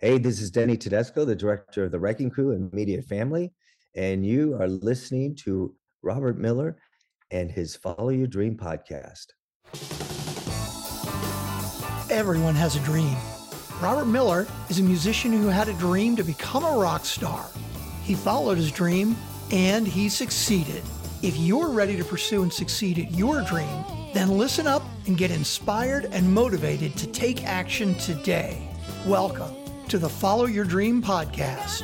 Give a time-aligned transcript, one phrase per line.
[0.00, 3.52] Hey, this is Denny Tedesco, the director of the Wrecking Crew and Media Family,
[3.96, 6.76] and you are listening to Robert Miller
[7.32, 9.26] and his Follow Your Dream podcast.
[12.12, 13.16] Everyone has a dream.
[13.82, 17.44] Robert Miller is a musician who had a dream to become a rock star.
[18.04, 19.16] He followed his dream
[19.50, 20.84] and he succeeded.
[21.24, 23.84] If you're ready to pursue and succeed at your dream,
[24.14, 28.62] then listen up and get inspired and motivated to take action today.
[29.04, 31.82] Welcome to the Follow Your Dream podcast.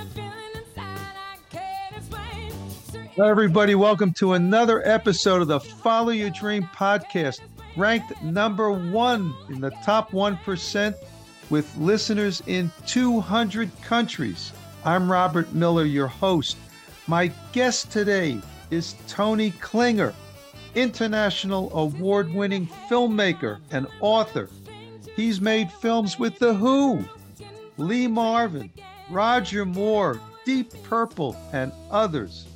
[3.14, 3.74] Hello, everybody.
[3.74, 7.40] Welcome to another episode of the Follow Your Dream podcast,
[7.78, 10.94] ranked number one in the top 1%
[11.48, 14.52] with listeners in 200 countries.
[14.84, 16.58] I'm Robert Miller, your host.
[17.06, 18.38] My guest today
[18.70, 20.12] is Tony Klinger,
[20.74, 24.50] international award winning filmmaker and author.
[25.16, 27.02] He's made films with The Who,
[27.76, 28.70] Lee Marvin,
[29.10, 32.46] Roger Moore, Deep Purple, and others.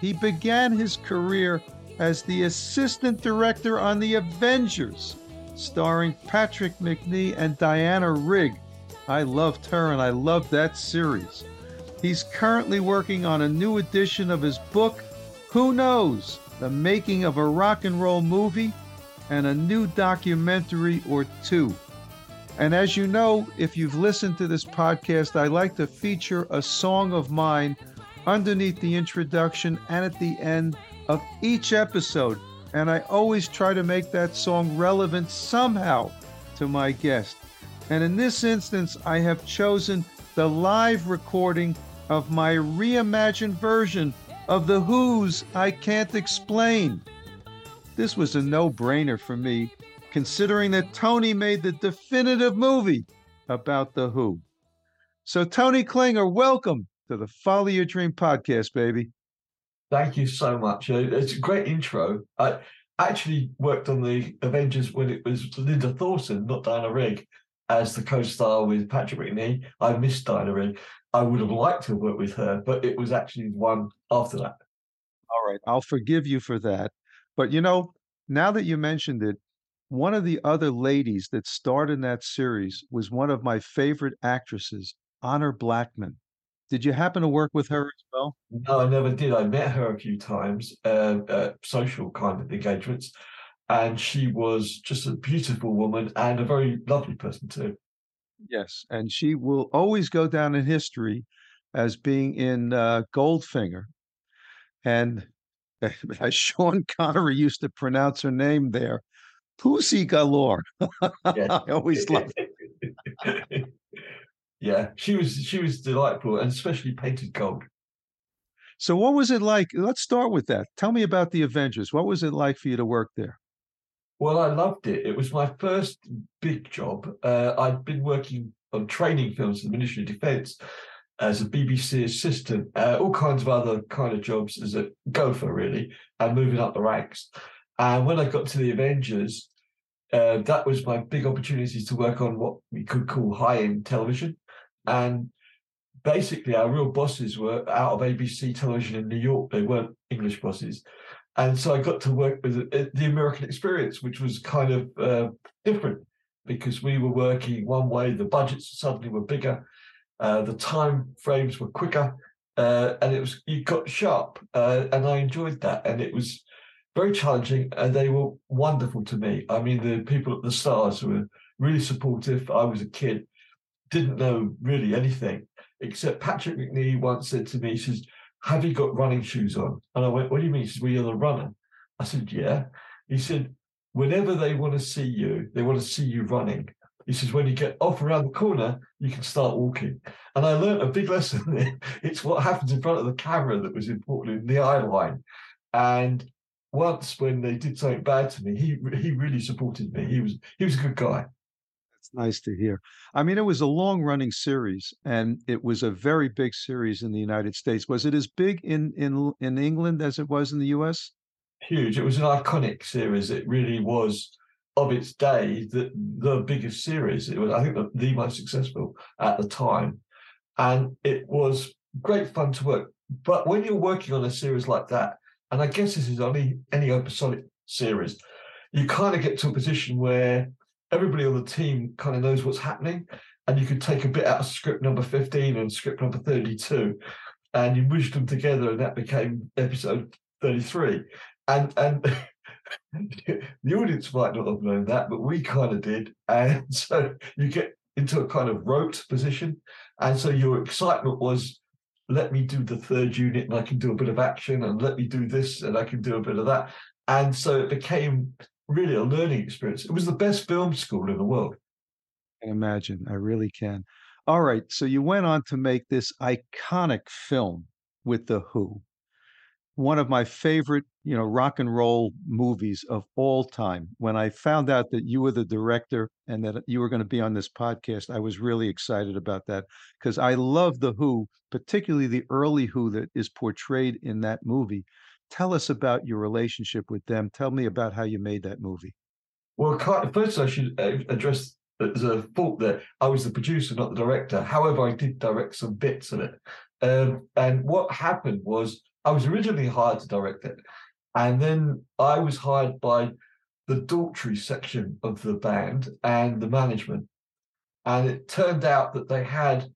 [0.00, 1.62] He began his career
[1.98, 5.16] as the assistant director on The Avengers,
[5.54, 8.54] starring Patrick Macnee and Diana Rigg.
[9.08, 11.44] I loved her and I loved that series.
[12.02, 15.02] He's currently working on a new edition of his book,
[15.50, 16.38] Who Knows?
[16.60, 18.72] The Making of a Rock and Roll Movie,
[19.30, 21.74] and a new documentary or two.
[22.58, 26.62] And as you know, if you've listened to this podcast, I like to feature a
[26.62, 27.76] song of mine
[28.26, 30.76] underneath the introduction and at the end
[31.08, 32.40] of each episode.
[32.72, 36.10] And I always try to make that song relevant somehow
[36.56, 37.36] to my guest.
[37.90, 41.76] And in this instance, I have chosen the live recording
[42.08, 44.14] of my reimagined version
[44.48, 47.02] of The Who's I Can't Explain.
[47.96, 49.72] This was a no brainer for me,
[50.16, 53.04] considering that Tony made the definitive movie
[53.50, 54.40] about The Who.
[55.24, 59.10] So, Tony Klinger, welcome to the Follow Your Dream podcast, baby.
[59.90, 60.88] Thank you so much.
[60.88, 62.22] Uh, It's a great intro.
[62.38, 62.60] I
[62.98, 67.26] actually worked on the Avengers when it was Linda Thorson, not Diana Rigg,
[67.68, 69.64] as the co-star with Patrick Macnee.
[69.82, 70.78] I missed Diana Rigg.
[71.12, 74.38] I would have liked to work with her, but it was actually the one after
[74.38, 74.54] that.
[75.28, 76.90] All right, I'll forgive you for that.
[77.36, 77.92] But you know,
[78.30, 79.36] now that you mentioned it,
[79.88, 84.14] one of the other ladies that starred in that series was one of my favorite
[84.22, 86.16] actresses, Honor Blackman.
[86.70, 88.36] Did you happen to work with her as well?
[88.50, 89.32] No, I never did.
[89.32, 93.12] I met her a few times, uh, uh, social kind of engagements,
[93.68, 97.76] and she was just a beautiful woman and a very lovely person too.
[98.48, 101.24] Yes, and she will always go down in history
[101.74, 103.84] as being in uh, Goldfinger.
[104.84, 105.26] And
[106.20, 109.02] as Sean Connery used to pronounce her name there,
[109.58, 110.62] Pussy Galore.
[110.80, 110.88] Yeah.
[111.24, 113.64] I always loved it.
[114.60, 117.64] yeah, she was she was delightful, and especially painted gold.
[118.78, 119.68] So, what was it like?
[119.74, 120.66] Let's start with that.
[120.76, 121.92] Tell me about the Avengers.
[121.92, 123.38] What was it like for you to work there?
[124.18, 125.06] Well, I loved it.
[125.06, 125.98] It was my first
[126.40, 127.10] big job.
[127.22, 130.58] Uh, I'd been working on training films for the Ministry of Defence
[131.18, 135.52] as a BBC assistant, uh, all kinds of other kind of jobs as a gopher,
[135.52, 135.90] really,
[136.20, 137.30] and moving up the ranks.
[137.78, 139.50] And when I got to the Avengers,
[140.12, 144.36] uh, that was my big opportunity to work on what we could call high-end television.
[144.86, 145.30] And
[146.04, 149.50] basically, our real bosses were out of ABC television in New York.
[149.50, 150.82] They weren't English bosses.
[151.36, 154.90] And so I got to work with uh, the American experience, which was kind of
[154.98, 155.28] uh,
[155.64, 155.98] different
[156.46, 159.68] because we were working one way, the budgets suddenly were bigger,
[160.20, 162.16] uh, the time frames were quicker,
[162.56, 166.42] uh, and it was you got sharp, uh, and I enjoyed that, and it was
[166.96, 169.46] very challenging, and they were wonderful to me.
[169.48, 171.28] I mean, the people at the Stars were
[171.60, 172.50] really supportive.
[172.50, 173.26] I was a kid,
[173.90, 175.46] didn't know really anything
[175.80, 178.04] except Patrick Macnee once said to me, he says,
[178.42, 179.80] have you got running shoes on?
[179.94, 180.62] And I went, what do you mean?
[180.62, 181.52] He says, well, you're the runner.
[181.98, 182.64] I said, yeah.
[183.08, 183.54] He said,
[183.92, 186.68] whenever they want to see you, they want to see you running.
[187.06, 190.00] He says, when you get off around the corner, you can start walking.
[190.34, 191.80] And I learned a big lesson.
[192.02, 195.22] It's what happens in front of the camera that was important in the eye line.
[195.72, 196.24] And
[196.76, 200.04] once when they did something bad to me, he he really supported me.
[200.04, 201.24] He was he was a good guy.
[201.94, 202.80] That's nice to hear.
[203.14, 207.02] I mean, it was a long running series and it was a very big series
[207.02, 207.88] in the United States.
[207.88, 211.10] Was it as big in, in, in England as it was in the US?
[211.62, 211.98] Huge.
[211.98, 213.30] It was an iconic series.
[213.30, 214.30] It really was
[214.76, 217.30] of its day the the biggest series.
[217.30, 220.00] It was, I think, the, the most successful at the time,
[220.58, 222.92] and it was great fun to work.
[223.24, 225.16] But when you're working on a series like that,
[225.50, 228.18] and I guess this is only any episodic series,
[228.72, 230.48] you kind of get to a position where
[230.92, 233.06] everybody on the team kind of knows what's happening,
[233.46, 236.98] and you could take a bit out of script number 15 and script number 32
[237.54, 241.02] and you mushed them together and that became episode 33
[241.48, 242.16] and and
[243.62, 246.14] the audience might not have known that but we kind of did.
[246.28, 249.60] And so you get into a kind of rote position.
[250.00, 251.60] And so your excitement was
[252.08, 254.80] let me do the third unit and i can do a bit of action and
[254.80, 256.70] let me do this and i can do a bit of that
[257.08, 258.32] and so it became
[258.68, 261.56] really a learning experience it was the best film school in the world
[262.44, 263.04] I imagine.
[263.08, 263.84] I really can.
[264.26, 264.64] All right.
[264.68, 267.64] So you went on to make this iconic film
[268.04, 268.80] with The Who,
[269.76, 273.88] one of my favorite, you know, rock and roll movies of all time.
[273.98, 277.04] When I found out that you were the director and that you were going to
[277.04, 279.66] be on this podcast, I was really excited about that
[280.00, 284.84] because I love The Who, particularly the early Who that is portrayed in that movie.
[285.30, 287.30] Tell us about your relationship with them.
[287.32, 288.94] Tell me about how you made that movie.
[289.58, 289.78] Well,
[290.12, 292.26] first I should uh, address there's a
[292.58, 292.82] there.
[293.00, 294.42] I was the producer, not the director.
[294.42, 296.40] However, I did direct some bits of it.
[296.80, 300.58] Um, and what happened was I was originally hired to direct it.
[301.14, 303.12] And then I was hired by
[303.68, 307.06] the Daltrey section of the band and the management.
[307.84, 309.68] And it turned out that they had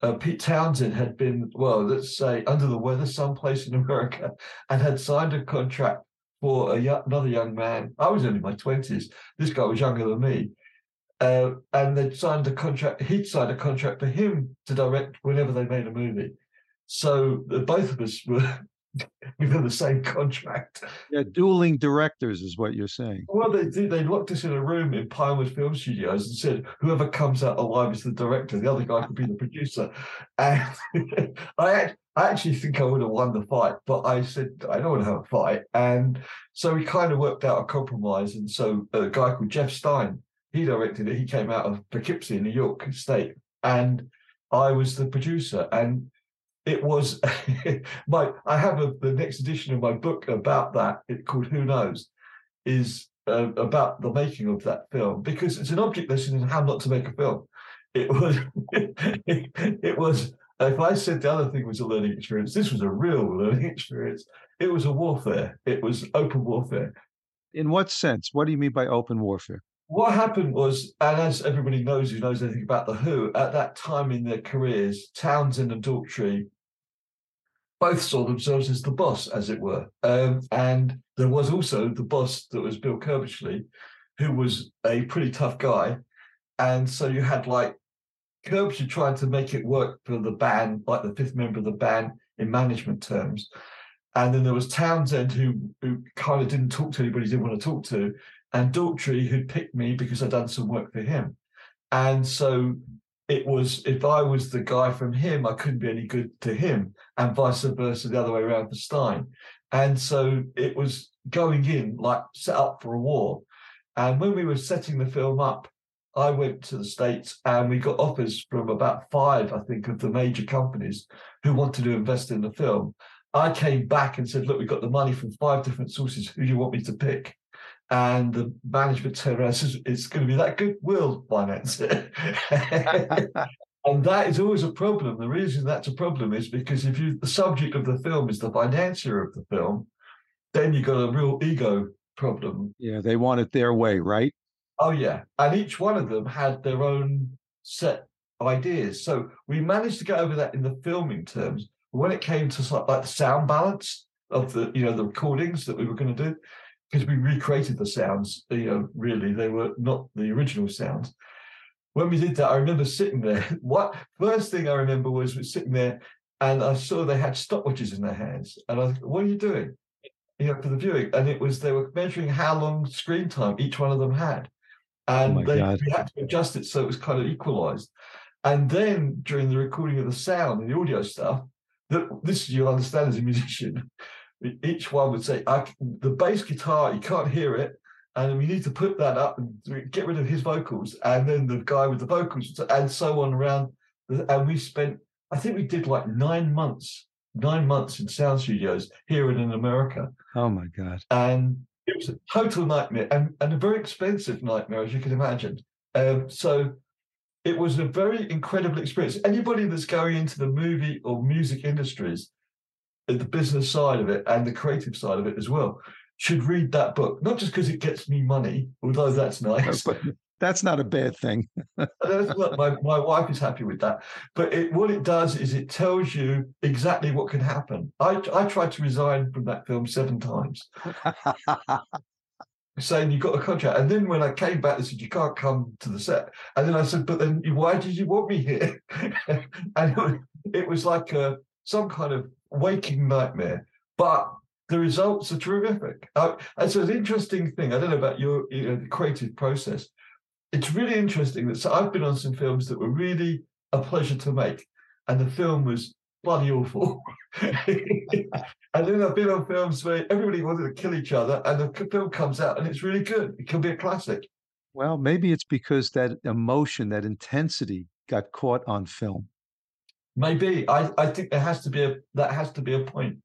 [0.00, 4.30] uh, Pete Townshend had been, well, let's say, under the weather someplace in America
[4.70, 6.04] and had signed a contract
[6.40, 7.94] for another young man.
[7.98, 9.06] I was only in my 20s.
[9.38, 10.50] This guy was younger than me.
[11.20, 13.02] Uh, and they'd signed a contract.
[13.02, 16.30] He'd signed a contract for him to direct whenever they made a movie.
[16.88, 18.60] So uh, both of us were
[19.38, 20.82] within the same contract.
[21.10, 23.26] Yeah, dueling directors is what you're saying.
[23.28, 23.90] Well, they did.
[23.90, 27.58] They locked us in a room in Pinewood Film Studios and said, "Whoever comes out
[27.58, 28.58] alive is the director.
[28.58, 29.90] The other guy could be the producer."
[30.36, 30.66] And
[31.58, 34.90] I, I actually think I would have won the fight, but I said I don't
[34.90, 36.20] want to have a fight, and
[36.54, 38.34] so we kind of worked out a compromise.
[38.34, 41.16] And so a guy called Jeff Stein he directed it.
[41.16, 44.08] He came out of Poughkeepsie New York State, and
[44.50, 45.68] I was the producer.
[45.72, 46.10] And
[46.68, 47.20] it was
[48.08, 48.30] my.
[48.46, 51.00] I have a, the next edition of my book about that.
[51.08, 52.08] It called Who Knows,
[52.66, 56.62] is uh, about the making of that film because it's an object lesson in how
[56.62, 57.48] not to make a film.
[57.94, 58.36] It was.
[58.72, 59.50] it,
[59.82, 60.34] it was.
[60.60, 63.64] If I said the other thing was a learning experience, this was a real learning
[63.70, 64.24] experience.
[64.60, 65.58] It was a warfare.
[65.64, 66.94] It was open warfare.
[67.54, 68.30] In what sense?
[68.32, 69.62] What do you mean by open warfare?
[69.88, 73.74] what happened was, and as everybody knows who knows anything about the Who, at that
[73.74, 76.46] time in their careers, Townshend and Daltrey
[77.80, 79.86] both saw themselves as the boss, as it were.
[80.02, 83.64] Um, and there was also the boss that was Bill Curbishley,
[84.18, 85.98] who was a pretty tough guy.
[86.58, 87.76] And so you had like
[88.46, 91.72] Curbishley trying to make it work for the band, like the fifth member of the
[91.72, 93.48] band in management terms.
[94.14, 97.60] And then there was Townshend, who, who kind of didn't talk to anybody, didn't want
[97.60, 98.14] to talk to
[98.52, 101.36] and Daltrey who'd picked me because I'd done some work for him.
[101.92, 102.76] And so
[103.28, 106.54] it was if I was the guy from him, I couldn't be any good to
[106.54, 109.26] him, and vice versa, the other way around for Stein.
[109.72, 113.42] And so it was going in like set up for a war.
[113.96, 115.68] And when we were setting the film up,
[116.16, 119.98] I went to the States and we got offers from about five, I think, of
[119.98, 121.06] the major companies
[121.42, 122.94] who wanted to invest in the film.
[123.34, 126.28] I came back and said, Look, we've got the money from five different sources.
[126.28, 127.34] Who do you want me to pick?
[127.90, 131.80] and the management turned around and says, it's going to be that good, we'll finance
[131.80, 132.12] it.
[133.84, 135.18] and that is always a problem.
[135.18, 138.38] The reason that's a problem is because if you the subject of the film is
[138.38, 139.86] the financier of the film,
[140.52, 142.74] then you've got a real ego problem.
[142.78, 144.34] Yeah, they want it their way, right?
[144.78, 145.22] Oh yeah.
[145.38, 148.06] And each one of them had their own set
[148.40, 149.04] ideas.
[149.04, 151.68] So we managed to get over that in the filming terms.
[151.90, 155.76] When it came to like the sound balance of the, you know, the recordings that
[155.76, 156.36] we were going to do,
[156.90, 158.44] because we recreated the sounds.
[158.50, 161.14] You know, really, they were not the original sounds.
[161.94, 163.44] When we did that, I remember sitting there.
[163.60, 166.00] What first thing I remember was, was sitting there,
[166.40, 169.36] and I saw they had stopwatches in their hands, and I was, "What are you
[169.36, 169.76] doing?"
[170.38, 173.56] You know, for the viewing, and it was they were measuring how long screen time
[173.58, 174.48] each one of them had,
[175.08, 177.90] Oh and my they we had to adjust it so it was kind of equalized.
[178.44, 181.42] And then during the recording of the sound and the audio stuff,
[181.90, 183.90] that this you'll understand as a musician,
[184.62, 187.80] each one would say, I, the bass guitar, you can't hear it.
[188.18, 190.96] And we need to put that up and get rid of his vocals.
[191.04, 193.72] And then the guy with the vocals, and so on around.
[194.08, 194.98] And we spent,
[195.30, 197.06] I think we did like nine months,
[197.36, 200.12] nine months in sound studios here and in America.
[200.34, 201.00] Oh my God.
[201.12, 205.12] And it was a total nightmare and, and a very expensive nightmare, as you can
[205.12, 205.58] imagine.
[205.94, 206.72] Um, so
[207.44, 209.18] it was a very incredible experience.
[209.24, 212.30] Anybody that's going into the movie or music industries,
[213.06, 215.80] the business side of it and the creative side of it as well,
[216.18, 217.22] should read that book.
[217.22, 220.00] Not just because it gets me money, although that's nice, But
[220.40, 221.48] that's not a bad thing.
[222.04, 224.02] Look, my, my wife is happy with that.
[224.34, 227.92] But it, what it does is it tells you exactly what can happen.
[228.00, 230.68] I, I tried to resign from that film seven times,
[232.80, 233.78] saying you got a contract.
[233.78, 236.30] And then when I came back, they said, you can't come to the set.
[236.56, 238.82] And then I said, but then why did you want me here?
[239.28, 240.18] and it was,
[240.52, 243.66] it was like a, some kind of waking nightmare.
[243.96, 244.32] But
[244.68, 246.08] the results are terrific.
[246.14, 247.72] Uh, it's an interesting thing.
[247.72, 249.88] I don't know about your you know, creative process.
[250.52, 254.16] It's really interesting that so I've been on some films that were really a pleasure
[254.16, 254.66] to make,
[255.08, 257.02] and the film was bloody awful.
[257.40, 257.56] and
[258.74, 262.10] then I've been on films where everybody wanted to kill each other, and the film
[262.10, 263.36] comes out and it's really good.
[263.38, 264.26] It can be a classic.
[264.74, 269.28] Well, maybe it's because that emotion, that intensity, got caught on film.
[270.16, 273.18] Maybe I, I think there has to be a that has to be a point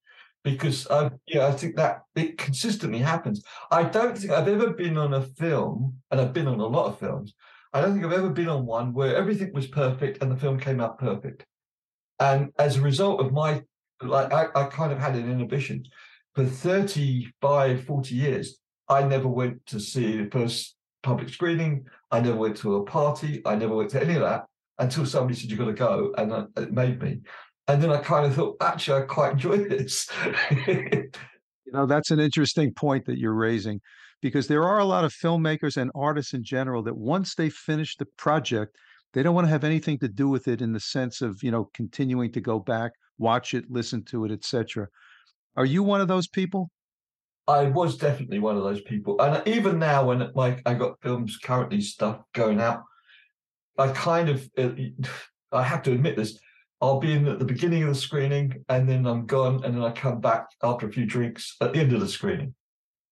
[0.43, 3.43] because I, yeah, I think that it consistently happens.
[3.71, 6.87] I don't think I've ever been on a film, and I've been on a lot
[6.87, 7.33] of films.
[7.73, 10.59] I don't think I've ever been on one where everything was perfect and the film
[10.59, 11.43] came out perfect.
[12.19, 13.63] And as a result of my,
[14.01, 15.83] like, I, I kind of had an inhibition
[16.35, 18.59] for 35, 40 years.
[18.87, 21.85] I never went to see the first public screening.
[22.11, 23.41] I never went to a party.
[23.43, 24.45] I never went to any of that
[24.77, 26.13] until somebody said, You've got to go.
[26.15, 27.21] And it made me.
[27.67, 30.09] And then I kind of thought, actually, I quite enjoy this.
[30.67, 31.11] you
[31.71, 33.79] know, that's an interesting point that you're raising
[34.21, 37.95] because there are a lot of filmmakers and artists in general that once they finish
[37.95, 38.75] the project,
[39.13, 41.51] they don't want to have anything to do with it in the sense of, you
[41.51, 44.87] know, continuing to go back, watch it, listen to it, etc.
[45.55, 46.69] Are you one of those people?
[47.47, 49.21] I was definitely one of those people.
[49.21, 52.83] And even now, when like I got films currently stuff going out,
[53.77, 54.69] I kind of, uh,
[55.51, 56.39] I have to admit this,
[56.83, 59.81] I'll be in at the beginning of the screening and then I'm gone and then
[59.81, 62.53] I come back after a few drinks at the end of the screening.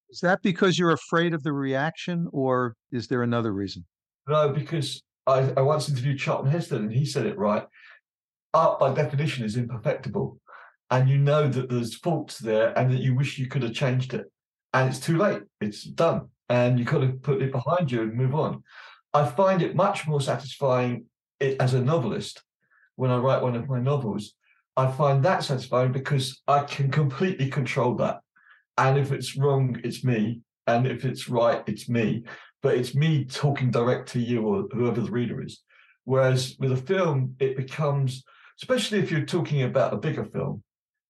[0.09, 3.85] Is that because you're afraid of the reaction or is there another reason?
[4.27, 7.65] No, because I, I once interviewed Charlton Heston and he said it right.
[8.53, 10.37] Art by definition is imperfectible.
[10.89, 14.13] And you know that there's faults there and that you wish you could have changed
[14.13, 14.29] it.
[14.73, 15.43] And it's too late.
[15.61, 16.27] It's done.
[16.49, 18.65] And you've got to put it behind you and move on.
[19.13, 21.05] I find it much more satisfying
[21.39, 22.43] as a novelist
[22.95, 24.33] when I write one of my novels,
[24.77, 28.19] I find that satisfying because I can completely control that.
[28.77, 30.41] And if it's wrong, it's me.
[30.67, 32.23] And if it's right, it's me.
[32.61, 35.61] But it's me talking direct to you or whoever the reader is.
[36.05, 38.23] Whereas with a film, it becomes,
[38.61, 40.63] especially if you're talking about a bigger film,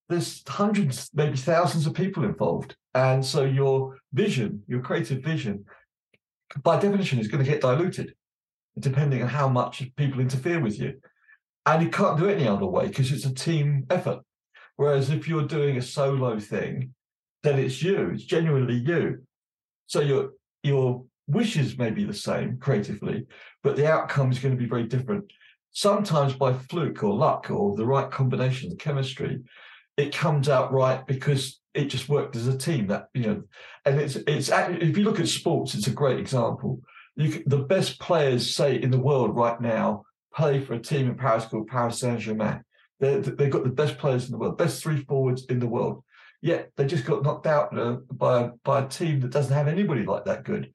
[0.10, 2.76] there's hundreds, maybe thousands of people involved.
[2.94, 5.66] And so your vision, your creative vision,
[6.64, 8.14] by definition, is going to get diluted
[8.80, 10.94] depending on how much people interfere with you
[11.66, 14.20] and you can't do it any other way because it's a team effort.
[14.78, 16.94] Whereas if you're doing a solo thing,
[17.44, 19.24] then it's you, it's genuinely you.
[19.88, 20.32] So your
[20.64, 23.26] your wishes may be the same creatively,
[23.64, 25.32] but the outcome is going to be very different.
[25.72, 29.40] Sometimes by fluke or luck or the right combination of chemistry,
[29.98, 32.88] it comes out right because it just worked as a team.
[32.88, 33.44] That you know,
[33.86, 36.82] and it's it's if you look at sports, it's a great example.
[37.16, 40.04] You, the best players say in the world right now
[40.34, 42.64] play for a team in Paris called Paris Saint Germain.
[43.00, 46.04] They've got the best players in the world, best three forwards in the world.
[46.42, 50.06] Yet they just got knocked out uh, by by a team that doesn't have anybody
[50.06, 50.74] like that good,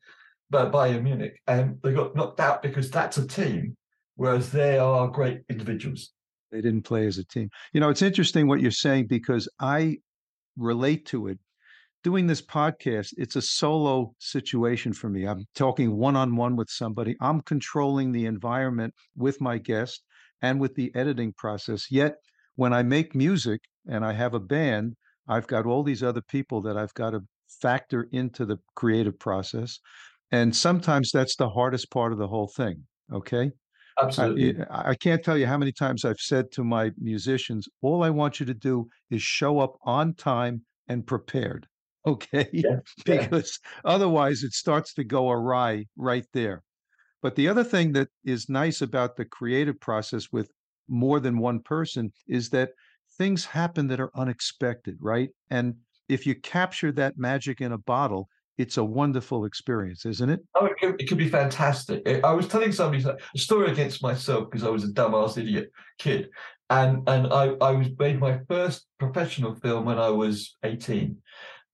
[0.48, 3.76] by Bayern Munich, and they got knocked out because that's a team,
[4.14, 6.12] whereas they are great individuals.
[6.52, 7.50] They didn't play as a team.
[7.72, 9.98] You know, it's interesting what you're saying because I
[10.56, 11.38] relate to it
[12.06, 15.26] doing this podcast, it's a solo situation for me.
[15.26, 17.16] I'm talking one on one with somebody.
[17.20, 20.04] I'm controlling the environment with my guest
[20.40, 21.90] and with the editing process.
[21.90, 22.14] Yet,
[22.54, 24.94] when I make music and I have a band,
[25.26, 27.22] I've got all these other people that I've got to
[27.60, 29.80] factor into the creative process.
[30.30, 32.84] And sometimes that's the hardest part of the whole thing.
[33.12, 33.50] Okay.
[34.00, 34.64] Absolutely.
[34.70, 38.10] I, I, can't tell you how many times I've said to my musicians, all I
[38.10, 41.66] want you to do is show up on time and prepared.
[42.06, 42.48] Okay.
[42.52, 42.78] Yeah.
[43.04, 46.62] because otherwise it starts to go awry right there.
[47.22, 50.50] But the other thing that is nice about the creative process with
[50.88, 52.70] more than one person is that
[53.18, 55.30] things happen that are unexpected, right?
[55.50, 55.74] And
[56.08, 60.40] if you capture that magic in a bottle, it's a wonderful experience, isn't it?
[60.54, 62.06] Oh, it could, it could be fantastic.
[62.24, 66.30] I was telling somebody a story against myself because I was a dumbass idiot kid,
[66.70, 71.18] and and I I was made my first professional film when I was eighteen,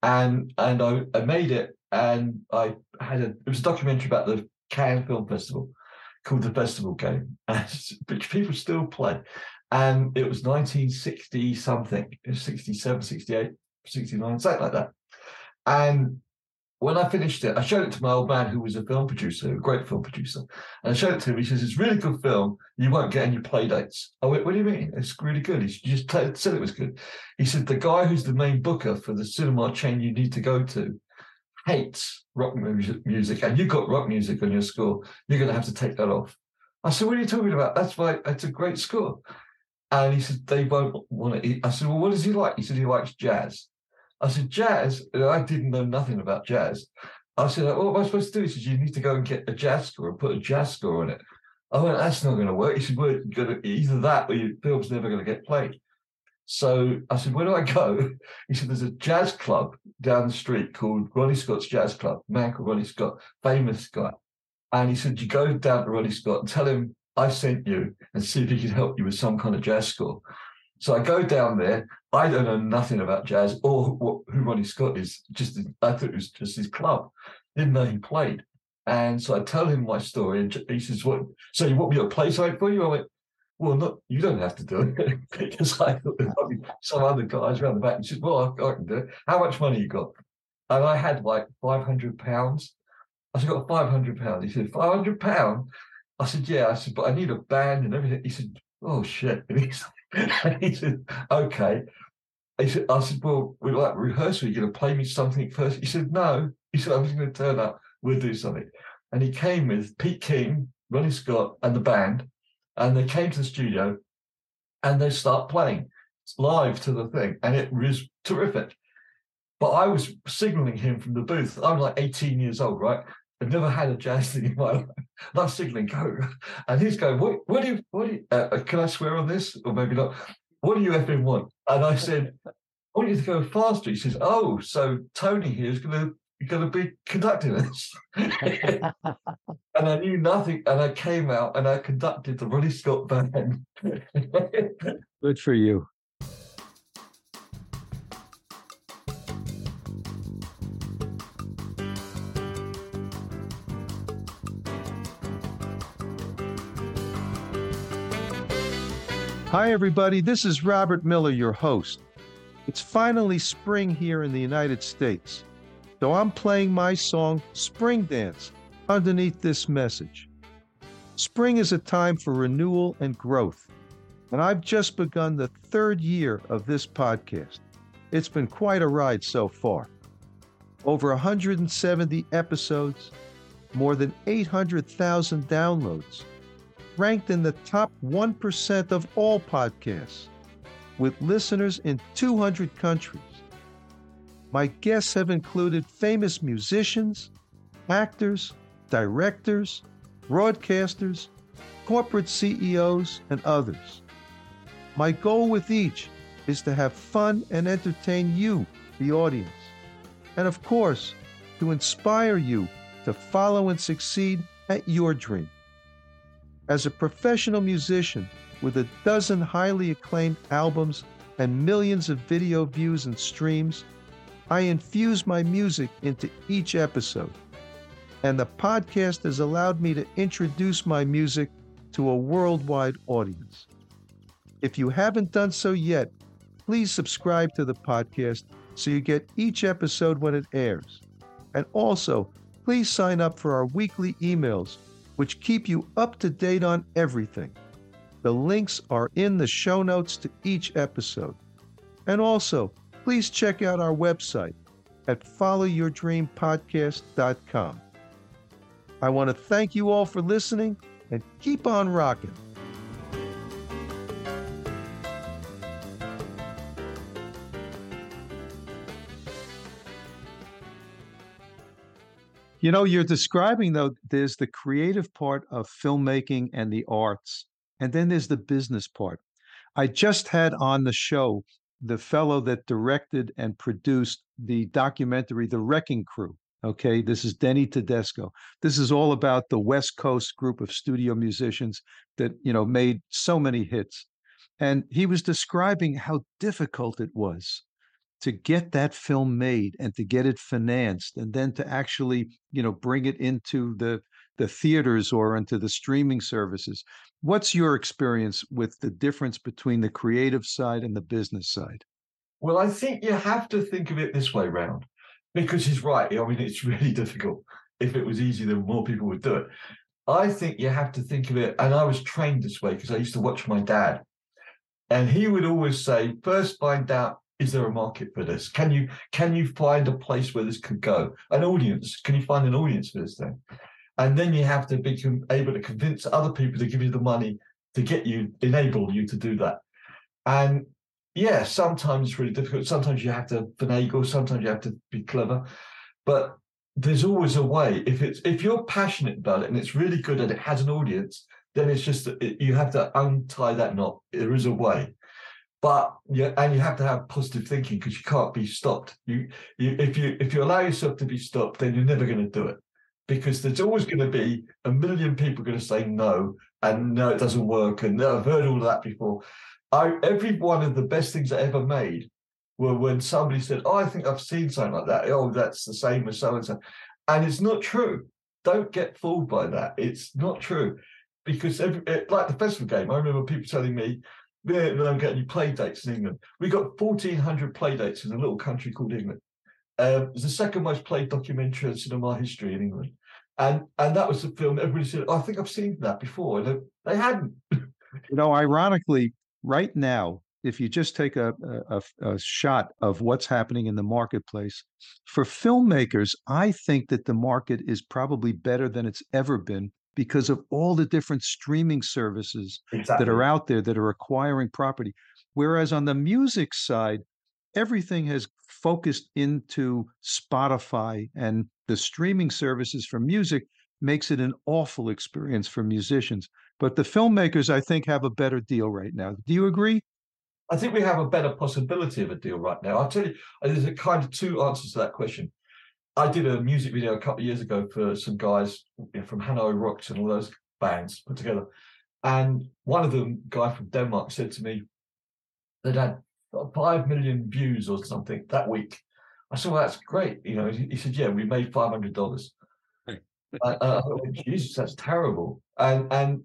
[0.02, 4.26] and and I, I made it, and I had a it was a documentary about
[4.26, 5.71] the Cannes Film Festival
[6.25, 7.38] called The Festival Game,
[8.09, 9.21] which people still play.
[9.71, 13.52] And it was 1960 something, it was 67, 68,
[13.87, 14.90] 69, something like that.
[15.66, 16.21] And
[16.83, 19.07] when I finished it, I showed it to my old man who was a film
[19.07, 20.41] producer, a great film producer.
[20.83, 21.39] And I showed it to him.
[21.39, 22.59] He says, It's a really good film.
[22.77, 24.15] You won't get any play dates.
[24.21, 24.93] I went, What do you mean?
[24.97, 25.62] It's really good.
[25.62, 26.99] He just said it was good.
[27.39, 30.41] He said, The guy who's the main booker for the cinema chain you need to
[30.41, 31.01] go to
[31.67, 35.03] hates rock music, and you've got rock music on your score.
[35.29, 36.37] You're going to have to take that off.
[36.83, 37.77] I said, What are you talking about?
[37.77, 39.21] That's why it's a great score.
[39.93, 41.61] And he said, They won't want it.
[41.62, 42.55] I said, Well, what does he like?
[42.57, 43.69] He said, He likes jazz.
[44.23, 45.05] I said, jazz?
[45.14, 46.87] I didn't know nothing about jazz.
[47.37, 48.45] I said, what am I supposed to do?
[48.47, 50.73] He said, you need to go and get a jazz score and put a jazz
[50.73, 51.21] score on it.
[51.73, 52.76] I went, that's not going to work.
[52.76, 55.81] He said, well, gonna, either that or your film's never going to get played.
[56.45, 58.11] So I said, where do I go?
[58.49, 62.52] He said, there's a jazz club down the street called Ronnie Scott's Jazz Club, man
[62.52, 64.12] called Ronnie Scott, famous guy.
[64.73, 67.95] And he said, you go down to Ronnie Scott and tell him I sent you
[68.14, 70.21] and see if he can help you with some kind of jazz score.
[70.83, 71.87] So I go down there.
[72.12, 75.21] I don't know nothing about jazz or what, who Ronnie Scott is.
[75.31, 77.09] Just I thought it was just his club.
[77.55, 78.43] Didn't know he played.
[78.89, 81.23] And so I tell him my story, and he says, "What?
[81.53, 83.07] So you want me to play something for you?" I went,
[83.61, 86.19] "Well, not you don't have to do it because I thought
[86.51, 89.07] be some other guys around the back." He said, "Well, I, I can do it.
[89.29, 90.11] How much money you got?"
[90.69, 92.75] And I had like five hundred pounds.
[93.35, 95.69] I said, "Got five hundred pounds." He said, 500 pounds."
[96.19, 99.05] I said, "Yeah." I said, "But I need a band and everything." He said, "Oh
[99.05, 99.85] shit!" And he's
[100.61, 101.83] he said, okay.
[102.59, 104.49] He said, I said, well, we're like rehearsal.
[104.49, 105.81] You're going to play me something first?
[105.81, 106.50] He said, no.
[106.73, 107.81] He said, I'm just going to turn up.
[108.02, 108.69] We'll do something.
[109.12, 112.28] And he came with Pete King, Ronnie Scott, and the band.
[112.76, 113.99] And they came to the studio
[114.83, 115.88] and they start playing
[116.38, 117.37] live to the thing.
[117.42, 118.75] And it was terrific.
[119.61, 121.59] But I was signaling him from the booth.
[121.62, 123.04] I'm like 18 years old, right?
[123.43, 124.87] I've never had a jazz thing in my life.
[125.35, 126.17] I'm signaling go,
[126.69, 127.41] and he's going, "What?
[127.47, 127.83] What do you?
[127.91, 128.25] What do you?
[128.31, 130.15] Uh, uh, can I swear on this, or maybe not?
[130.61, 132.51] What do you effing want?" And I said, "I
[132.95, 136.17] want you to go faster." He says, "Oh, so Tony here is going to."
[136.49, 138.93] Going to be conducting this, and
[139.77, 140.65] I knew nothing.
[140.67, 143.65] And I came out and I conducted the Ronnie Scott band.
[145.23, 145.87] Good for you.
[159.52, 160.23] Hi, everybody.
[160.23, 162.00] This is Robert Miller, your host.
[162.67, 165.45] It's finally spring here in the United States,
[166.00, 168.50] so I'm playing my song, Spring Dance,
[168.88, 170.30] underneath this message.
[171.17, 173.69] Spring is a time for renewal and growth,
[174.30, 177.58] and I've just begun the third year of this podcast.
[178.10, 179.91] It's been quite a ride so far.
[180.86, 183.10] Over 170 episodes,
[183.75, 186.25] more than 800,000 downloads
[186.97, 190.26] ranked in the top 1% of all podcasts,
[190.99, 193.23] with listeners in 200 countries.
[194.52, 197.31] My guests have included famous musicians,
[197.89, 198.52] actors,
[198.91, 199.83] directors,
[200.28, 201.28] broadcasters,
[201.87, 204.02] corporate CEOs, and others.
[204.97, 206.11] My goal with each
[206.47, 208.67] is to have fun and entertain you,
[208.99, 209.49] the audience,
[210.37, 211.15] and of course,
[211.59, 212.69] to inspire you
[213.05, 215.49] to follow and succeed at your dream.
[216.69, 218.29] As a professional musician
[218.63, 221.03] with a dozen highly acclaimed albums
[221.39, 223.85] and millions of video views and streams,
[224.49, 227.33] I infuse my music into each episode.
[228.23, 231.51] And the podcast has allowed me to introduce my music
[231.93, 233.67] to a worldwide audience.
[234.61, 236.13] If you haven't done so yet,
[236.65, 238.45] please subscribe to the podcast
[238.77, 241.03] so you get each episode when it airs.
[241.55, 242.31] And also,
[242.65, 244.77] please sign up for our weekly emails
[245.17, 247.51] which keep you up to date on everything.
[248.23, 251.35] The links are in the show notes to each episode.
[252.07, 252.73] And also,
[253.05, 254.55] please check out our website
[255.09, 257.81] at followyourdreampodcast.com.
[259.03, 260.77] I want to thank you all for listening
[261.11, 262.33] and keep on rocking.
[272.63, 277.47] You know, you're describing, though, there's the creative part of filmmaking and the arts,
[277.81, 279.19] and then there's the business part.
[279.75, 281.43] I just had on the show
[281.81, 286.37] the fellow that directed and produced the documentary, The Wrecking Crew.
[286.63, 288.31] Okay, this is Denny Tedesco.
[288.61, 291.83] This is all about the West Coast group of studio musicians
[292.17, 294.07] that, you know, made so many hits.
[294.61, 297.65] And he was describing how difficult it was
[298.23, 302.63] to get that film made and to get it financed and then to actually you
[302.63, 304.00] know bring it into the
[304.39, 306.85] the theaters or into the streaming services
[307.21, 311.85] what's your experience with the difference between the creative side and the business side
[312.41, 314.85] well i think you have to think of it this way round
[315.35, 316.11] because he's right.
[316.13, 317.45] I mean, it's really difficult.
[317.80, 319.47] If it was easy, then more people would do it.
[320.06, 322.91] I think you have to think of it, and I was trained this way because
[322.91, 324.02] I used to watch my dad,
[324.91, 328.49] and he would always say, first find out is there a market for this?
[328.49, 331.15] Can you can you find a place where this could go?
[331.31, 332.00] An audience?
[332.00, 333.39] Can you find an audience for this thing?
[333.99, 337.00] And then you have to be able to convince other people to give you the
[337.00, 337.39] money
[337.75, 339.59] to get you enable you to do that.
[340.25, 340.67] And
[341.15, 342.67] yeah, sometimes it's really difficult.
[342.67, 344.07] Sometimes you have to finagle.
[344.07, 345.45] Sometimes you have to be clever.
[346.07, 346.37] But
[346.76, 347.83] there's always a way.
[347.87, 350.71] If it's if you're passionate about it and it's really good and it has an
[350.71, 352.09] audience, then it's just
[352.41, 353.99] you have to untie that knot.
[354.13, 354.95] There is a way,
[355.63, 358.97] but yeah, and you have to have positive thinking because you can't be stopped.
[359.07, 362.19] You, you if you if you allow yourself to be stopped, then you're never going
[362.19, 362.57] to do it
[363.07, 367.11] because there's always going to be a million people going to say no and no,
[367.11, 367.85] it doesn't work.
[367.85, 369.23] And I've heard all of that before.
[369.71, 372.11] I every one of the best things I ever made
[372.59, 375.75] were when somebody said, "Oh, I think I've seen something like that." Oh, that's the
[375.75, 376.59] same as so and so,
[377.07, 378.07] and it's not true.
[378.43, 379.75] Don't get fooled by that.
[379.79, 380.79] It's not true
[381.25, 384.01] because every, it, like the festival game, I remember people telling me,
[384.45, 388.13] "We don't get any play dates in England." We got fourteen hundred play dates in
[388.13, 389.21] a little country called England.
[389.78, 392.93] Um, it's the second most played documentary in cinema history in England,
[393.39, 394.59] and and that was the film.
[394.59, 397.35] Everybody said, oh, "I think I've seen that before," and they hadn't.
[398.09, 401.35] You know, ironically, right now, if you just take a,
[401.69, 404.65] a, a, shot of what's happening in the marketplace
[405.05, 410.31] for filmmakers, I think that the market is probably better than it's ever been because
[410.31, 413.05] of all the different streaming services exactly.
[413.05, 414.95] that are out there that are acquiring property.
[415.35, 417.00] Whereas on the music side,
[417.55, 423.45] everything has focused into Spotify and the streaming services for music
[423.81, 426.28] makes it an awful experience for musicians.
[426.61, 429.17] But the filmmakers, I think, have a better deal right now.
[429.26, 429.81] Do you agree?
[430.50, 432.78] I think we have a better possibility of a deal right now.
[432.78, 435.33] I'll tell you, uh, there's a kind of two answers to that question.
[435.97, 438.65] I did a music video a couple of years ago for some guys
[439.07, 441.47] from Hanoi Rocks and all those bands put together.
[442.02, 444.63] And one of them, guy from Denmark, said to me,
[445.63, 445.99] they'd had
[446.55, 448.78] five million views or something that week.
[449.31, 450.21] I said, well, that's great.
[450.25, 452.31] You know, he, said, yeah, we made $500.
[452.89, 452.99] I,
[453.61, 455.43] I went, Jesus, that's terrible.
[455.59, 456.23] And and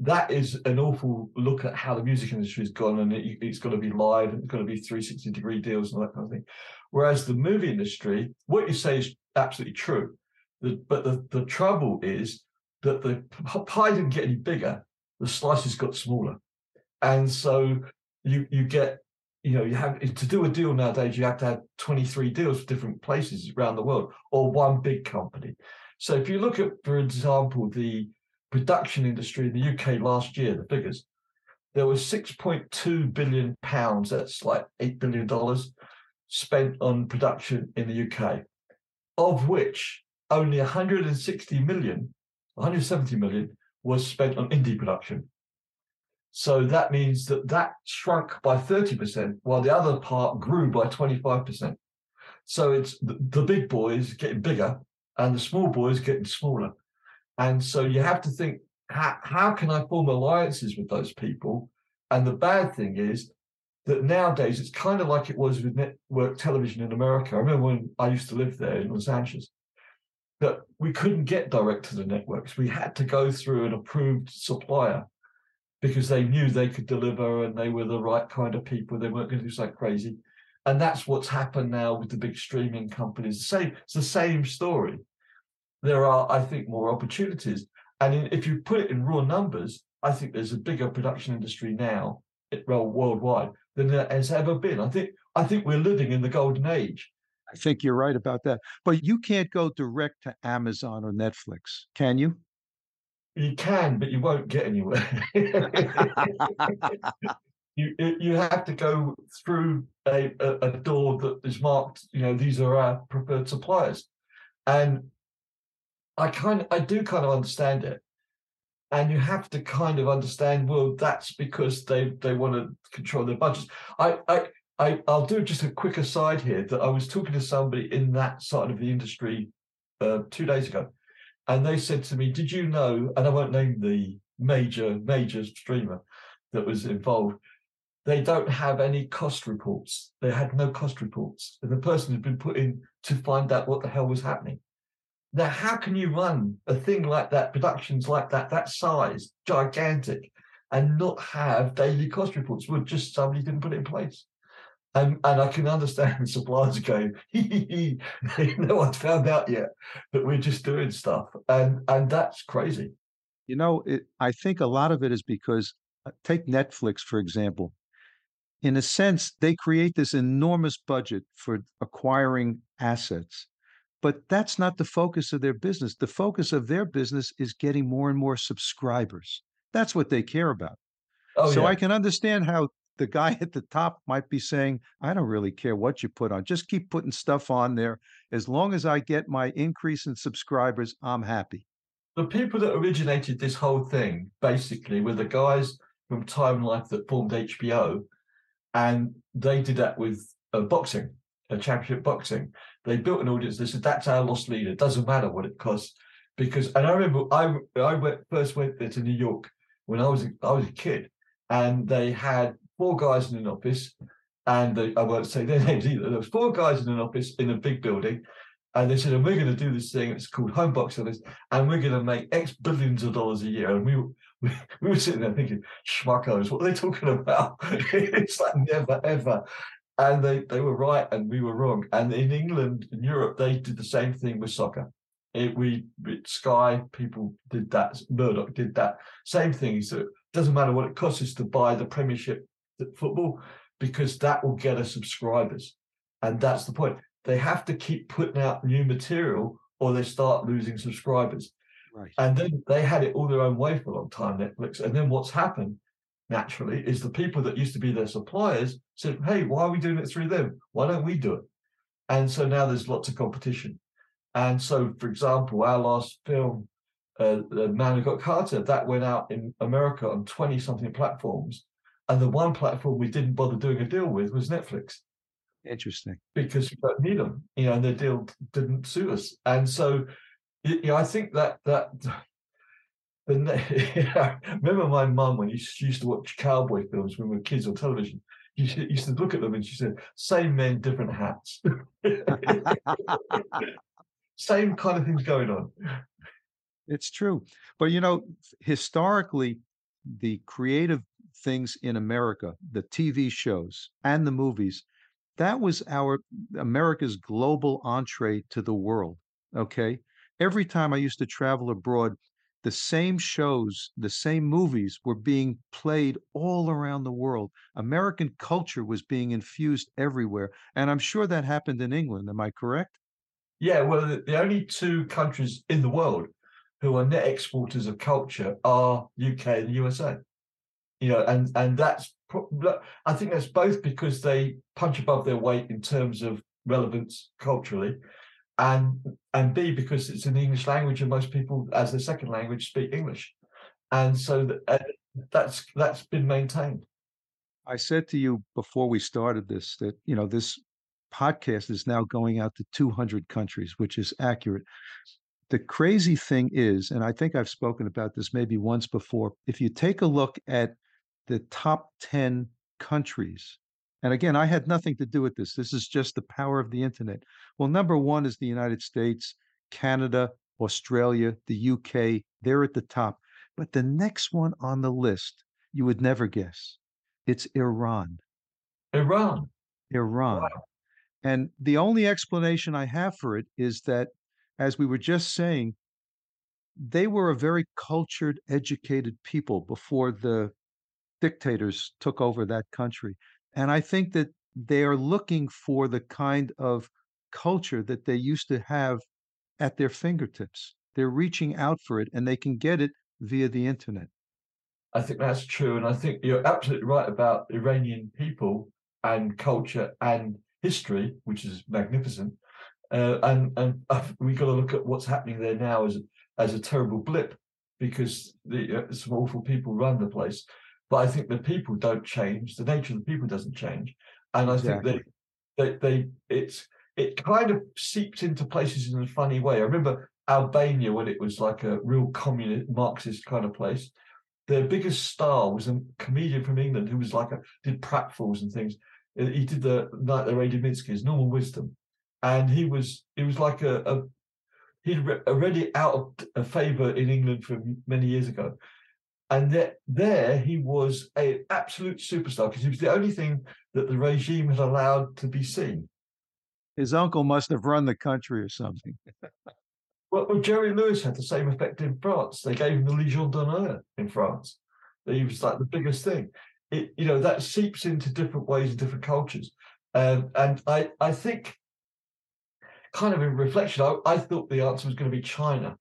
[0.00, 3.58] that is an awful look at how the music industry has gone and it, has
[3.58, 6.24] got to be live and it's got to be 360 degree deals and that kind
[6.24, 6.44] of thing.
[6.90, 10.16] Whereas the movie industry, what you say is absolutely true.
[10.60, 12.44] The, but the, the trouble is
[12.82, 13.24] that the
[13.66, 14.84] pie didn't get any bigger,
[15.18, 16.36] the slices got smaller.
[17.02, 17.78] And so
[18.24, 18.98] you you get,
[19.42, 22.60] you know, you have to do a deal nowadays, you have to have 23 deals
[22.60, 25.54] for different places around the world or one big company.
[25.98, 28.08] So if you look at, for example, the
[28.50, 31.04] production industry in the UK last year, the figures,
[31.74, 35.28] there was 6.2 billion pounds, that's like $8 billion,
[36.28, 38.42] spent on production in the UK,
[39.16, 42.14] of which only 160 million,
[42.54, 45.28] 170 million was spent on indie production.
[46.30, 51.76] So that means that that shrunk by 30%, while the other part grew by 25%.
[52.44, 54.78] So it's the, the big boys getting bigger
[55.16, 56.72] and the small boys getting smaller.
[57.38, 61.70] And so you have to think, how, how can I form alliances with those people?
[62.10, 63.30] And the bad thing is
[63.86, 67.36] that nowadays it's kind of like it was with network television in America.
[67.36, 69.48] I remember when I used to live there in Los Angeles,
[70.40, 72.56] that we couldn't get direct to the networks.
[72.56, 75.04] We had to go through an approved supplier
[75.80, 78.98] because they knew they could deliver and they were the right kind of people.
[78.98, 80.16] They weren't going to do something crazy.
[80.66, 83.38] And that's what's happened now with the big streaming companies.
[83.38, 84.98] The same, it's the same story
[85.82, 87.66] there are, I think, more opportunities.
[88.00, 91.34] And in, if you put it in raw numbers, I think there's a bigger production
[91.34, 92.22] industry now,
[92.66, 94.80] worldwide, than there has ever been.
[94.80, 97.10] I think I think we're living in the golden age.
[97.52, 98.60] I think you're right about that.
[98.84, 102.36] But you can't go direct to Amazon or Netflix, can you?
[103.34, 105.06] You can, but you won't get anywhere.
[107.76, 109.14] you you have to go
[109.44, 112.04] through a, a, a door that is marked.
[112.12, 114.08] You know, these are our preferred suppliers,
[114.66, 115.04] and
[116.18, 118.02] I kind of, I do kind of understand it.
[118.90, 123.24] And you have to kind of understand, well, that's because they they want to control
[123.24, 123.68] their budgets.
[123.98, 127.40] I I I I'll do just a quick aside here that I was talking to
[127.40, 129.48] somebody in that side of the industry
[130.00, 130.88] uh, two days ago,
[131.46, 135.44] and they said to me, "Did you know?" And I won't name the major major
[135.44, 136.00] streamer
[136.52, 137.36] that was involved.
[138.06, 140.12] They don't have any cost reports.
[140.22, 143.68] They had no cost reports, and the person had been put in to find out
[143.68, 144.60] what the hell was happening.
[145.32, 150.32] Now, how can you run a thing like that, productions like that, that size, gigantic,
[150.72, 152.68] and not have daily cost reports?
[152.68, 154.24] Well, just somebody didn't put it in place.
[154.94, 159.70] And, and I can understand suppliers going, no one's found out yet
[160.12, 161.28] that we're just doing stuff.
[161.48, 162.92] And and that's crazy.
[163.46, 165.74] You know, it, I think a lot of it is because,
[166.06, 167.72] uh, take Netflix, for example.
[168.62, 173.46] In a sense, they create this enormous budget for acquiring assets,
[174.02, 175.94] but that's not the focus of their business.
[175.94, 179.42] The focus of their business is getting more and more subscribers.
[179.72, 180.78] That's what they care about.
[181.36, 181.68] Oh, so yeah.
[181.68, 185.52] I can understand how the guy at the top might be saying, I don't really
[185.52, 187.98] care what you put on, just keep putting stuff on there.
[188.32, 191.64] As long as I get my increase in subscribers, I'm happy
[192.18, 197.08] the people that originated this whole thing basically were the guys from Time Life that
[197.08, 198.02] formed HBO,
[198.74, 201.10] and they did that with uh, boxing,
[201.48, 202.52] a championship boxing.
[202.88, 203.58] They built an audience.
[203.58, 204.74] They said that's our lost leader.
[204.74, 205.94] Doesn't matter what it costs,
[206.38, 209.50] because and I remember I I went, first went there to New York
[209.84, 211.10] when I was I was a kid,
[211.50, 213.94] and they had four guys in an office,
[214.46, 216.08] and they, I won't say their names either.
[216.08, 218.22] There was four guys in an office in a big building,
[218.74, 220.10] and they said, and we're going to do this thing.
[220.10, 221.20] It's called home box office,
[221.50, 223.74] and we're going to make X billions of dollars a year.
[223.76, 223.96] And we
[224.40, 227.56] we, we were sitting there thinking, schmuckos, what are they talking about?
[227.92, 229.44] it's like never ever.
[229.98, 231.84] And they, they were right and we were wrong.
[231.92, 234.90] And in England in Europe, they did the same thing with soccer.
[235.34, 238.00] It, we it, Sky people did that.
[238.08, 238.98] Murdoch did that.
[239.24, 239.82] Same thing.
[239.82, 242.46] So it doesn't matter what it costs us to buy the Premiership
[242.96, 243.40] football
[243.80, 245.76] because that will get us subscribers,
[246.22, 250.46] and that's the point they have to keep putting out new material or they start
[250.46, 251.52] losing subscribers.
[251.94, 252.10] Right.
[252.18, 254.80] And then they had it all their own way for a long time, Netflix.
[254.80, 255.76] And then what's happened
[256.30, 259.78] naturally is the people that used to be their suppliers said, Hey, why are we
[259.78, 260.58] doing it through them?
[260.72, 261.42] Why don't we do it?
[262.08, 263.78] And so now there's lots of competition.
[264.34, 266.68] And so, for example, our last film,
[267.18, 271.64] uh, The Man Who Got Carter, that went out in America on 20 something platforms.
[272.08, 274.98] And the one platform we didn't bother doing a deal with was Netflix.
[275.64, 276.16] Interesting.
[276.34, 279.36] Because we don't need them, you know, and the deal didn't suit us.
[279.44, 280.06] And so,
[280.64, 281.90] you know, I think that that
[283.28, 287.66] the, remember my mum when she used to watch cowboy films when we were kids
[287.66, 288.20] on television.
[288.56, 291.62] She used to look at them and she said, "Same men, different hats."
[294.36, 295.70] Same kind of things going on.
[296.88, 297.44] It's true,
[297.78, 298.24] but you know,
[298.60, 299.58] historically,
[300.20, 301.02] the creative
[301.44, 304.84] things in America, the TV shows and the movies,
[305.36, 306.20] that was our
[306.58, 309.18] America's global entree to the world.
[309.56, 309.98] Okay.
[310.40, 312.14] Every time I used to travel abroad,
[312.68, 317.50] the same shows, the same movies were being played all around the world.
[317.76, 320.50] American culture was being infused everywhere.
[320.74, 322.28] And I'm sure that happened in England.
[322.28, 322.98] Am I correct?
[323.58, 323.80] Yeah.
[323.80, 326.26] Well, the, only two countries in the world
[326.82, 330.18] who are net exporters of culture are UK and the USA
[331.00, 332.12] you know, and and that's
[333.06, 337.94] I think that's both because they punch above their weight in terms of relevance culturally,
[338.58, 338.98] and
[339.34, 342.68] and B because it's in the English language and most people as their second language
[342.68, 343.34] speak English,
[343.92, 344.78] and so uh,
[345.30, 346.82] that's that's been maintained.
[347.66, 350.58] I said to you before we started this that you know this
[351.12, 354.64] podcast is now going out to 200 countries, which is accurate.
[355.50, 359.60] The crazy thing is, and I think I've spoken about this maybe once before, if
[359.60, 360.74] you take a look at
[361.26, 363.58] the top 10 countries.
[364.02, 365.54] And again, I had nothing to do with this.
[365.54, 367.22] This is just the power of the internet.
[367.58, 369.34] Well, number one is the United States,
[369.70, 370.30] Canada,
[370.60, 372.22] Australia, the UK.
[372.42, 373.18] They're at the top.
[373.56, 376.78] But the next one on the list, you would never guess.
[377.26, 378.18] It's Iran.
[378.92, 379.50] Iran.
[379.90, 380.42] Iran.
[380.42, 380.62] Wow.
[381.24, 384.08] And the only explanation I have for it is that,
[384.58, 385.74] as we were just saying,
[386.76, 390.52] they were a very cultured, educated people before the
[391.20, 393.16] dictators took over that country.
[393.58, 396.88] And I think that they are looking for the kind of
[397.32, 399.00] culture that they used to have
[399.58, 400.76] at their fingertips.
[400.94, 404.06] They're reaching out for it and they can get it via the internet.
[404.94, 405.76] I think that's true.
[405.76, 408.68] And I think you're absolutely right about Iranian people
[409.02, 412.34] and culture and history, which is magnificent.
[412.92, 415.98] Uh, and and uh, we got to look at what's happening there now as
[416.38, 417.36] as a terrible blip
[417.80, 420.46] because the, uh, some awful people run the place.
[420.90, 422.56] But I think the people don't change.
[422.56, 423.94] The nature of the people doesn't change,
[424.34, 424.92] and I exactly.
[424.92, 425.04] think
[425.56, 429.56] they, they, they, it's it kind of seeps into places in a funny way.
[429.56, 433.90] I remember Albania when it was like a real communist Marxist kind of place.
[434.48, 438.50] Their biggest star was a comedian from England who was like a did pratfalls and
[438.50, 438.76] things.
[439.18, 441.76] Uh, he did the Night They Raided Minsky's Norman Wisdom,
[442.22, 444.02] and he was he was like a, a
[444.82, 448.54] he'd already out of favor in England from many years ago
[449.30, 453.88] And that there he was an absolute superstar because he was the only thing that
[453.88, 455.88] the regime had allowed to be seen.
[456.76, 458.96] His uncle must have run the country or something.
[460.10, 462.40] Well, well, Jerry Lewis had the same effect in France.
[462.40, 464.58] They gave him the Legion d'honneur in France.
[465.04, 466.30] He was like the biggest thing.
[466.70, 469.50] It, you know, that seeps into different ways and different cultures.
[469.94, 471.54] Um, and I, I think,
[472.92, 475.76] kind of in reflection, I, I thought the answer was going to be China.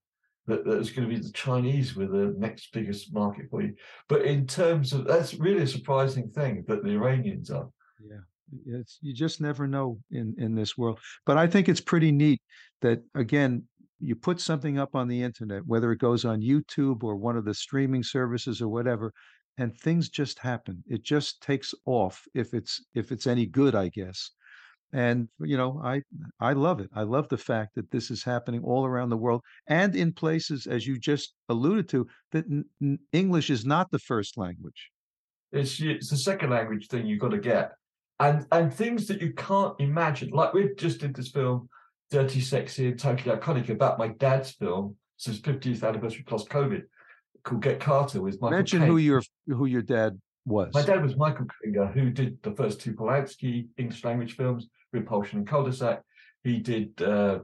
[0.47, 3.73] That, that going to be the Chinese were the next biggest market for you.
[4.07, 7.69] But in terms of that's really a surprising thing that the Iranians are.
[8.01, 8.19] Yeah
[8.65, 12.41] it's you just never know in in this world but i think it's pretty neat
[12.81, 13.63] that again
[13.99, 17.45] you put something up on the internet whether it goes on youtube or one of
[17.45, 19.11] the streaming services or whatever
[19.57, 23.89] and things just happen it just takes off if it's if it's any good i
[23.89, 24.31] guess
[24.93, 26.01] and you know i
[26.39, 29.41] i love it i love the fact that this is happening all around the world
[29.67, 34.37] and in places as you just alluded to that n- english is not the first
[34.37, 34.91] language
[35.51, 37.71] it's it's the second language thing you've got to get
[38.19, 40.29] and and things that you can't imagine.
[40.29, 41.69] Like we just did this film,
[42.11, 46.83] Dirty Sexy and Totally Iconic, about my dad's film, it's 50th anniversary plus COVID,
[47.43, 48.57] called Get Carter with Michael.
[48.57, 50.73] Mention who your who your dad was.
[50.73, 55.39] My dad was Michael Klinger, who did the first two Polanski English language films, Repulsion
[55.39, 56.01] and Cul-de-sac.
[56.43, 57.39] He did uh,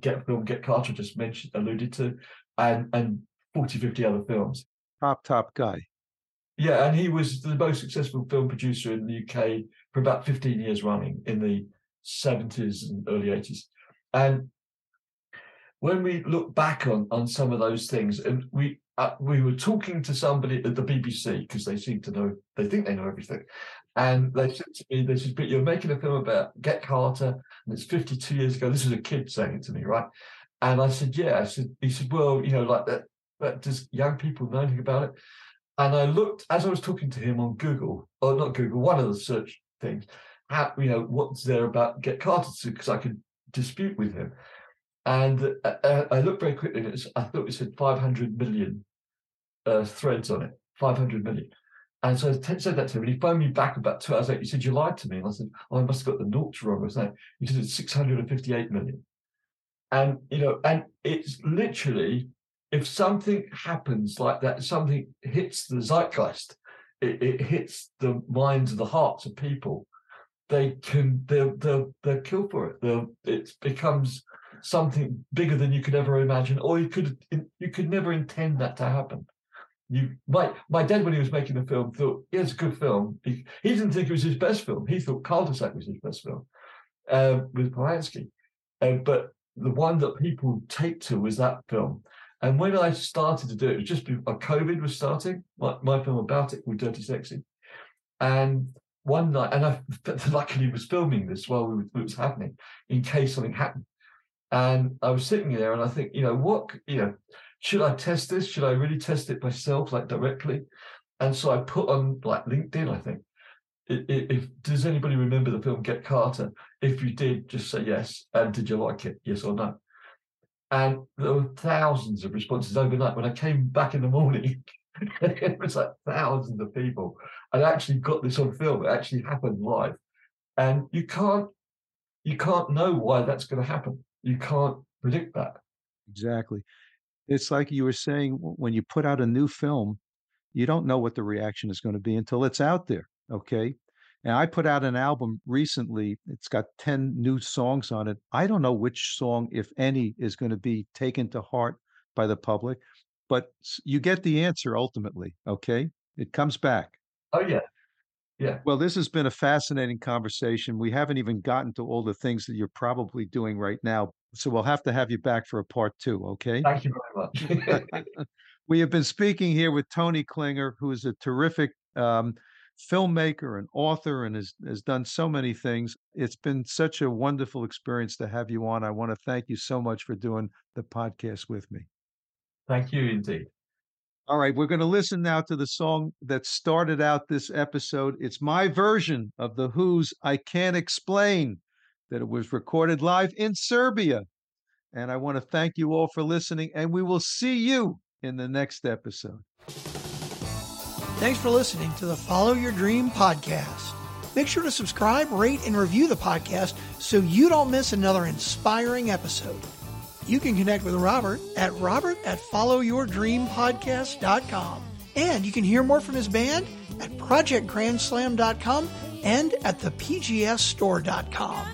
[0.00, 2.16] Get film Get Carter, just mentioned, alluded to,
[2.56, 3.20] and and
[3.54, 4.66] 40, 50 other films.
[5.00, 5.86] Top top guy.
[6.56, 10.60] Yeah, and he was the most successful film producer in the UK for about 15
[10.60, 11.66] years running in the
[12.04, 13.64] 70s and early 80s.
[14.12, 14.50] And
[15.80, 19.52] when we look back on on some of those things, and we uh, we were
[19.52, 23.08] talking to somebody at the BBC because they seem to know, they think they know
[23.08, 23.42] everything.
[23.96, 27.36] And they said to me, they said, but you're making a film about Get Carter,
[27.66, 28.68] and it's 52 years ago.
[28.68, 30.06] This is a kid saying it to me, right?
[30.62, 31.38] And I said, yeah.
[31.38, 33.04] I said, he said, well, you know, like that,
[33.38, 35.10] but does young people know anything about it?
[35.78, 38.98] And I looked as I was talking to him on Google, or not Google, one
[38.98, 40.06] of the search things,
[40.48, 43.20] how, you know, what's there about Get Carter because I could
[43.52, 44.32] dispute with him.
[45.06, 48.84] And uh, uh, I looked very quickly, and was, I thought it said 500 million
[49.66, 51.50] uh, threads on it, 500 million.
[52.04, 54.28] And so I said that to him, and he phoned me back about two hours
[54.28, 54.42] later.
[54.42, 55.16] He said, You lied to me.
[55.16, 57.16] And I said, Oh, I must have got the noughts wrong or something.
[57.40, 59.02] He said, It's 658 million.
[59.90, 62.28] And, you know, and it's literally
[62.70, 66.56] if something happens like that, something hits the zeitgeist,
[67.00, 69.86] it, it hits the minds and the hearts of people,
[70.48, 72.82] they can they'll they'll they'll kill for it.
[72.82, 74.24] They'll, it becomes
[74.62, 78.76] something bigger than you could ever imagine, or you could you could never intend that
[78.78, 79.26] to happen.
[79.90, 82.78] You my my dad when he was making the film thought yeah, it's a good
[82.78, 83.20] film.
[83.22, 84.86] He, he didn't think it was his best film.
[84.86, 86.46] He thought Cul-de-sac was his best film
[87.10, 88.28] uh, with Polanski,
[88.80, 92.02] uh, but the one that people take to was that film.
[92.42, 95.44] And when I started to do it, it was just before COVID was starting.
[95.58, 97.42] My, my film about it called Dirty Sexy.
[98.20, 98.68] And
[99.04, 99.80] one night, and I
[100.30, 103.86] luckily was filming this while we it was happening in case something happened.
[104.50, 107.14] And I was sitting there and I think, you know, what, you know,
[107.64, 108.46] should I test this?
[108.46, 110.64] Should I really test it myself, like directly?
[111.18, 113.22] And so I put on like LinkedIn, I think.
[113.86, 116.52] If, does anybody remember the film Get Carter?
[116.82, 118.26] If you did, just say yes.
[118.34, 119.18] And did you like it?
[119.24, 119.76] Yes or no?
[120.70, 123.16] And there were thousands of responses overnight.
[123.16, 124.62] When I came back in the morning,
[125.22, 127.16] it was like thousands of people.
[127.50, 128.84] I actually got this on film.
[128.84, 129.94] It actually happened live.
[130.58, 131.48] And you can't
[132.24, 134.04] you can't know why that's going to happen.
[134.22, 135.54] You can't predict that.
[136.10, 136.62] Exactly.
[137.28, 139.98] It's like you were saying when you put out a new film,
[140.52, 143.08] you don't know what the reaction is going to be until it's out there.
[143.32, 143.74] Okay.
[144.24, 146.18] And I put out an album recently.
[146.28, 148.16] It's got 10 new songs on it.
[148.32, 151.76] I don't know which song, if any, is going to be taken to heart
[152.16, 152.78] by the public,
[153.28, 153.48] but
[153.84, 155.34] you get the answer ultimately.
[155.46, 155.90] Okay.
[156.16, 156.90] It comes back.
[157.32, 157.60] Oh, yeah.
[158.38, 158.58] Yeah.
[158.64, 160.78] Well, this has been a fascinating conversation.
[160.78, 164.10] We haven't even gotten to all the things that you're probably doing right now.
[164.34, 166.24] So we'll have to have you back for a part two.
[166.30, 166.60] Okay.
[166.62, 168.04] Thank you very much.
[168.68, 172.34] we have been speaking here with Tony Klinger, who is a terrific um,
[172.90, 175.96] filmmaker and author and has, has done so many things.
[176.14, 178.82] It's been such a wonderful experience to have you on.
[178.82, 181.86] I want to thank you so much for doing the podcast with me.
[182.66, 183.46] Thank you indeed.
[184.26, 188.14] All right, we're going to listen now to the song that started out this episode.
[188.18, 191.58] It's my version of The Who's I Can't Explain,
[192.10, 194.22] that it was recorded live in Serbia.
[194.94, 198.38] And I want to thank you all for listening, and we will see you in
[198.38, 199.40] the next episode.
[199.68, 203.92] Thanks for listening to the Follow Your Dream podcast.
[204.34, 209.10] Make sure to subscribe, rate, and review the podcast so you don't miss another inspiring
[209.10, 209.60] episode.
[210.26, 214.82] You can connect with Robert at robert at followyourdreampodcast.com.
[215.16, 216.66] And you can hear more from his band
[217.00, 218.88] at projectgrandslam.com
[219.22, 221.66] and at thepgsstore.com.